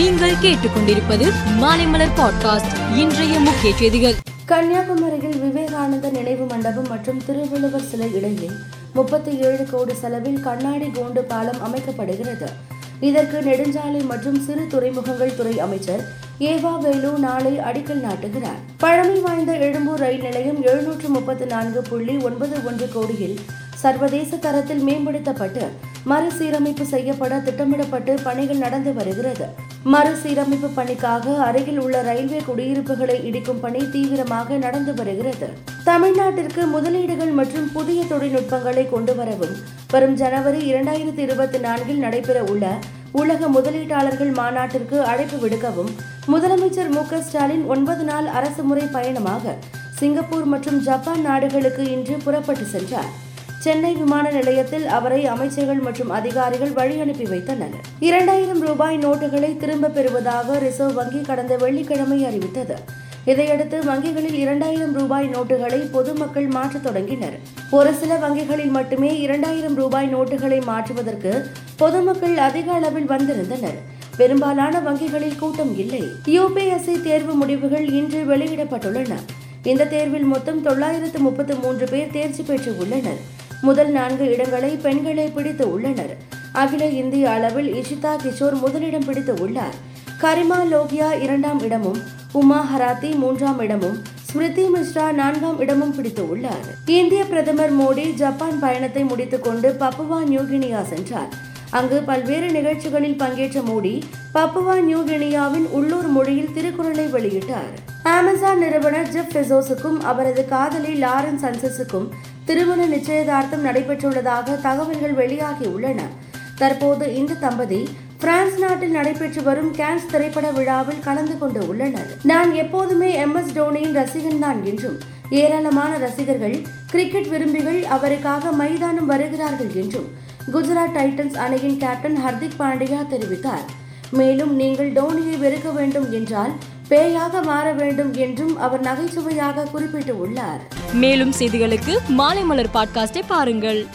நீங்கள் 0.00 0.34
கேட்டுக்கொண்டிருப்பது 0.34 1.32
மாலைமலர் 1.60 2.16
பாட்காஸ்ட். 2.16 2.96
இன்றைய 2.96 3.40
முக்கிய 3.40 3.76
செய்திகள். 3.76 4.14
கன்னியாகுமரியில் 4.44 5.40
விவேகானந்த 5.40 6.10
நினைவு 6.10 6.44
மண்டபம் 6.44 6.88
மற்றும் 6.88 7.24
திருவள்ளுவர் 7.26 7.82
சிலை 7.82 8.14
இடையே 8.14 8.50
முப்பத்தி 8.94 9.30
ஏழு 9.30 9.66
கோடி 9.70 9.94
செலவில் 9.94 10.40
கண்ணாடி 10.40 10.86
கோண்டு 10.86 11.18
பாலம் 11.18 11.56
அமைக்கப்படுகிறது. 11.66 12.46
இதற்கு 13.00 13.40
நெடுஞ்சாலை 13.40 14.04
மற்றும் 14.04 14.40
சிறு 14.40 14.66
துறைமுகங்கள் 14.66 15.34
துறை 15.34 15.60
அமைச்சர் 15.60 16.00
ஏவா 16.40 16.78
வேலு 16.78 17.10
நாளை 17.18 17.58
அடிக்கல் 17.58 18.04
நாட்டுகிறார். 18.04 18.60
பழமை 18.76 19.20
வாய்ந்த 19.20 19.52
எழும்பூர் 19.52 19.98
ரயில் 19.98 20.22
நிலையம் 20.22 20.62
எழுநூற்று 20.62 21.08
முப்பத்தி 21.08 21.44
நான்கு 21.44 21.82
புள்ளி 21.82 22.16
ஒன்பது 22.16 22.56
ஒன்று 22.64 22.88
கோடியில் 22.94 23.40
சர்வதேச 23.74 24.36
தரத்தில் 24.36 24.86
மேம்படுத்தப்பட்டு 24.86 25.68
மறுசீரமைப்பு 26.04 26.86
செய்யப்பட 26.86 27.38
திட்டமிடப்பட்டு 27.38 28.18
பணிகள் 28.22 28.56
நடந்து 28.56 28.94
வருகிறது. 28.94 29.68
மறுசீரமைப்பு 29.84 30.68
பணிக்காக 30.68 31.34
அருகில் 31.44 31.78
உள்ள 31.78 32.02
ரயில்வே 32.02 32.40
குடியிருப்புகளை 32.48 33.24
இடிக்கும் 33.28 33.60
பணி 33.60 33.90
தீவிரமாக 33.90 34.56
நடந்து 34.56 34.94
வருகிறது. 34.94 35.48
தமிழ்நாட்டிற்கு 35.84 36.66
முதலீடுகள் 36.66 37.30
மற்றும் 37.30 37.70
புதிய 37.72 38.04
தொழில்நுட்பங்களை 38.04 38.88
கொண்டு 38.88 39.14
வரவும் 39.14 39.54
வரும் 39.92 40.14
ஜனவரி 40.14 40.60
இரண்டாயிரத்தி 40.72 41.22
இருபத்தி 41.26 41.58
நான்கில் 41.58 41.98
நடைபெற 41.98 42.42
உள்ள 42.42 42.74
உலக 43.12 43.48
முதலீட்டாளர்கள் 43.48 44.32
மாநாட்டிற்கு 44.40 44.98
அழைப்பு 45.02 45.36
விடுக்கவும் 45.36 45.90
முதலமைச்சர் 46.32 46.92
மு 46.96 47.02
க 47.06 47.22
ஸ்டாலின் 47.28 47.64
ஒன்பது 47.66 48.04
நாள் 48.04 48.26
அரசுமுறை 48.26 48.84
பயணமாக 48.92 49.56
சிங்கப்பூர் 50.00 50.44
மற்றும் 50.44 50.78
ஜப்பான் 50.80 51.22
நாடுகளுக்கு 51.22 51.90
இன்று 51.90 52.16
புறப்பட்டு 52.24 52.64
சென்றார். 52.64 53.29
சென்னை 53.64 53.94
விமான 53.94 54.30
நிலையத்தில் 54.30 54.86
அவரை 54.86 55.26
அமைச்சர்கள் 55.26 55.80
மற்றும் 55.86 56.10
அதிகாரிகள் 56.10 56.70
வழி 56.70 57.00
அனுப்பி 57.00 57.24
வைத்தனர். 57.24 57.74
இரண்டாயிரம் 58.00 58.60
ரூபாய் 58.60 58.98
நோட்டுகளை 58.98 59.56
திரும்ப 59.56 59.88
பெறுவதாக 59.88 60.58
ரிசர்வ் 60.58 60.94
வங்கி 60.94 61.20
கடந்த 61.20 61.56
வெள்ளிக்கிழமை 61.56 62.24
அறிவித்தது. 62.24 62.76
இதையடுத்து 63.24 63.82
வங்கிகளில் 63.84 64.34
இரண்டாயிரம் 64.34 64.92
ரூபாய் 64.92 65.28
நோட்டுகளை 65.28 65.90
பொதுமக்கள் 65.90 66.46
மாற்றத் 66.46 66.82
தொடங்கினர். 66.82 67.36
ஒரு 67.70 67.94
சில 67.94 68.16
வங்கிகளில் 68.16 68.70
மட்டுமே 68.70 69.20
இரண்டாயிரம் 69.20 69.74
ரூபாய் 69.74 70.14
நோட்டுகளை 70.14 70.64
மாற்றுவதற்கு 70.64 71.50
பொதுமக்கள் 71.76 72.36
அதிக 72.36 72.72
அளவில் 72.72 73.04
வந்திருந்தனர். 73.04 73.78
பெரும்பாலான 74.16 74.80
வங்கிகளில் 74.80 75.38
கூட்டம் 75.38 75.78
இல்லை. 75.78 76.02
யுபிஎஸ்சி 76.26 77.02
தேர்வு 77.02 77.34
முடிவுகள் 77.34 77.90
இன்று 77.90 78.36
வெளியிடப்பட்டுள்ளன. 78.36 79.12
இந்த 79.62 79.86
தேர்வில் 79.86 80.24
மொத்தம் 80.24 80.62
தொள்ளாயிரத்து 80.62 81.18
முப்பத்து 81.18 81.54
மூன்று 81.54 81.86
பேர் 81.86 82.10
தேர்ச்சி 82.12 82.42
பெற்று 82.42 82.76
உள்ளனர். 82.78 83.38
முதல் 83.62 83.90
நான்கு 83.90 84.24
இடங்களை 84.30 84.70
பெண்களே 84.76 85.26
பிடித்து 85.34 85.72
உள்ளனர். 85.72 86.12
அகில 86.52 86.86
இந்திய 86.86 87.30
அளவில் 87.30 87.68
இஷிதா 87.74 88.12
கிஷோர் 88.24 88.56
முதலிடம் 88.60 89.04
பிடித்து 89.04 89.34
உள்ளார். 89.34 89.76
கரிமா 90.22 90.58
லோகியா 90.72 91.08
இரண்டாம் 91.22 91.60
இடமும் 91.60 92.00
உமா 92.32 92.60
ஹராத்தி 92.72 93.10
மூன்றாம் 93.14 93.60
இடமும் 93.60 93.98
ஸ்மிருதி 94.28 94.64
மிஸ்ரா 94.74 95.12
நான்காம் 95.12 95.60
இடமும் 95.60 95.94
பிடித்து 95.96 96.28
உள்ளார். 96.28 96.66
இந்திய 96.86 97.24
பிரதமர் 97.24 97.78
மோடி 97.78 98.14
ஜப்பான் 98.14 98.58
பயணத்தை 98.58 99.04
முடித்துக்கொண்டு 99.04 99.76
பப்புவா 99.80 100.18
நியூகினியா 100.30 100.82
சென்றார். 100.82 101.32
அங்கு 101.70 102.02
பல்வேறு 102.02 102.50
நிகழ்ச்சிகளில் 102.50 103.16
பங்கேற்ற 103.16 103.60
மோடி 103.60 103.94
பப்புவா 104.34 104.76
நியூகினியாவின் 104.88 105.68
உள்ளூர் 105.70 106.06
மொழியில் 106.06 106.52
திருக்குறளை 106.52 107.06
வெளியிட்டார். 107.06 107.72
அமேசான் 108.02 108.58
நிறுவனர் 108.58 109.12
ஜெப் 109.14 109.34
பெசோஸுக்கும் 109.34 109.98
அவரது 110.00 110.44
காதலி 110.48 110.92
லாரன்ஸ் 111.02 111.46
அன்சஸுக்கும் 111.50 112.08
திருமண 112.50 112.86
நிச்சயதார்த்தம் 112.86 113.64
நடைபெற்றுள்ளதாக 113.64 114.60
தகவல்கள் 114.60 115.12
வெளியாகியுள்ளன. 115.12 116.00
தற்போது 116.56 117.14
இந்த 117.14 117.34
தம்பதி 117.34 117.88
பிரான்ஸ் 118.18 118.58
நாட்டில் 118.58 118.90
நடைபெற்று 118.90 119.42
வரும் 119.42 119.74
கேன்ஸ் 119.74 120.06
திரைப்பட 120.10 120.50
விழாவில் 120.50 120.98
கலந்து 121.00 121.38
கொண்டு 121.38 121.68
உள்ளனர். 121.68 122.16
நான் 122.22 122.54
எப்போதுமே 122.54 123.14
எம். 123.14 123.34
எஸ். 123.34 123.52
டோனியின் 123.52 123.94
ரசிகன் 123.94 124.38
தான் 124.38 124.64
என்றும் 124.64 124.98
ஏராளமான 125.30 125.98
ரசிகர்கள் 125.98 126.62
கிரிக்கெட் 126.86 127.28
விரும்பிகள் 127.28 127.84
அவருக்காக 127.84 128.52
மைதானம் 128.52 129.06
வருகிறார்கள் 129.06 129.72
என்றும் 129.74 130.08
குஜராத் 130.52 130.96
டைட்டன்ஸ் 130.96 131.36
அணியின் 131.36 131.78
கேப்டன் 131.78 132.18
ஹர்திக் 132.26 132.58
பாண்டியா 132.58 133.06
தெரிவித்தார். 133.10 133.66
மேலும் 134.10 134.54
நீங்கள் 134.54 134.92
டோனியை 134.92 135.38
வெறுக்க 135.38 135.74
வேண்டும் 135.74 136.12
என்றால் 136.12 136.52
பேயாக 136.90 137.42
மாற 137.42 137.72
வேண்டும் 137.72 138.14
என்றும் 138.14 138.58
அவர் 138.58 138.80
நகைச்சுவையாக 138.80 139.62
குறிப்பிட்டு 139.62 140.18
உள்ளார். 140.18 140.60
மேலும் 140.92 141.32
செய்திகளுக்கு 141.38 141.98
மாலைமலர் 142.18 142.70
பாட்காஸ்டை 142.74 143.22
பாருங்கள். 143.26 143.86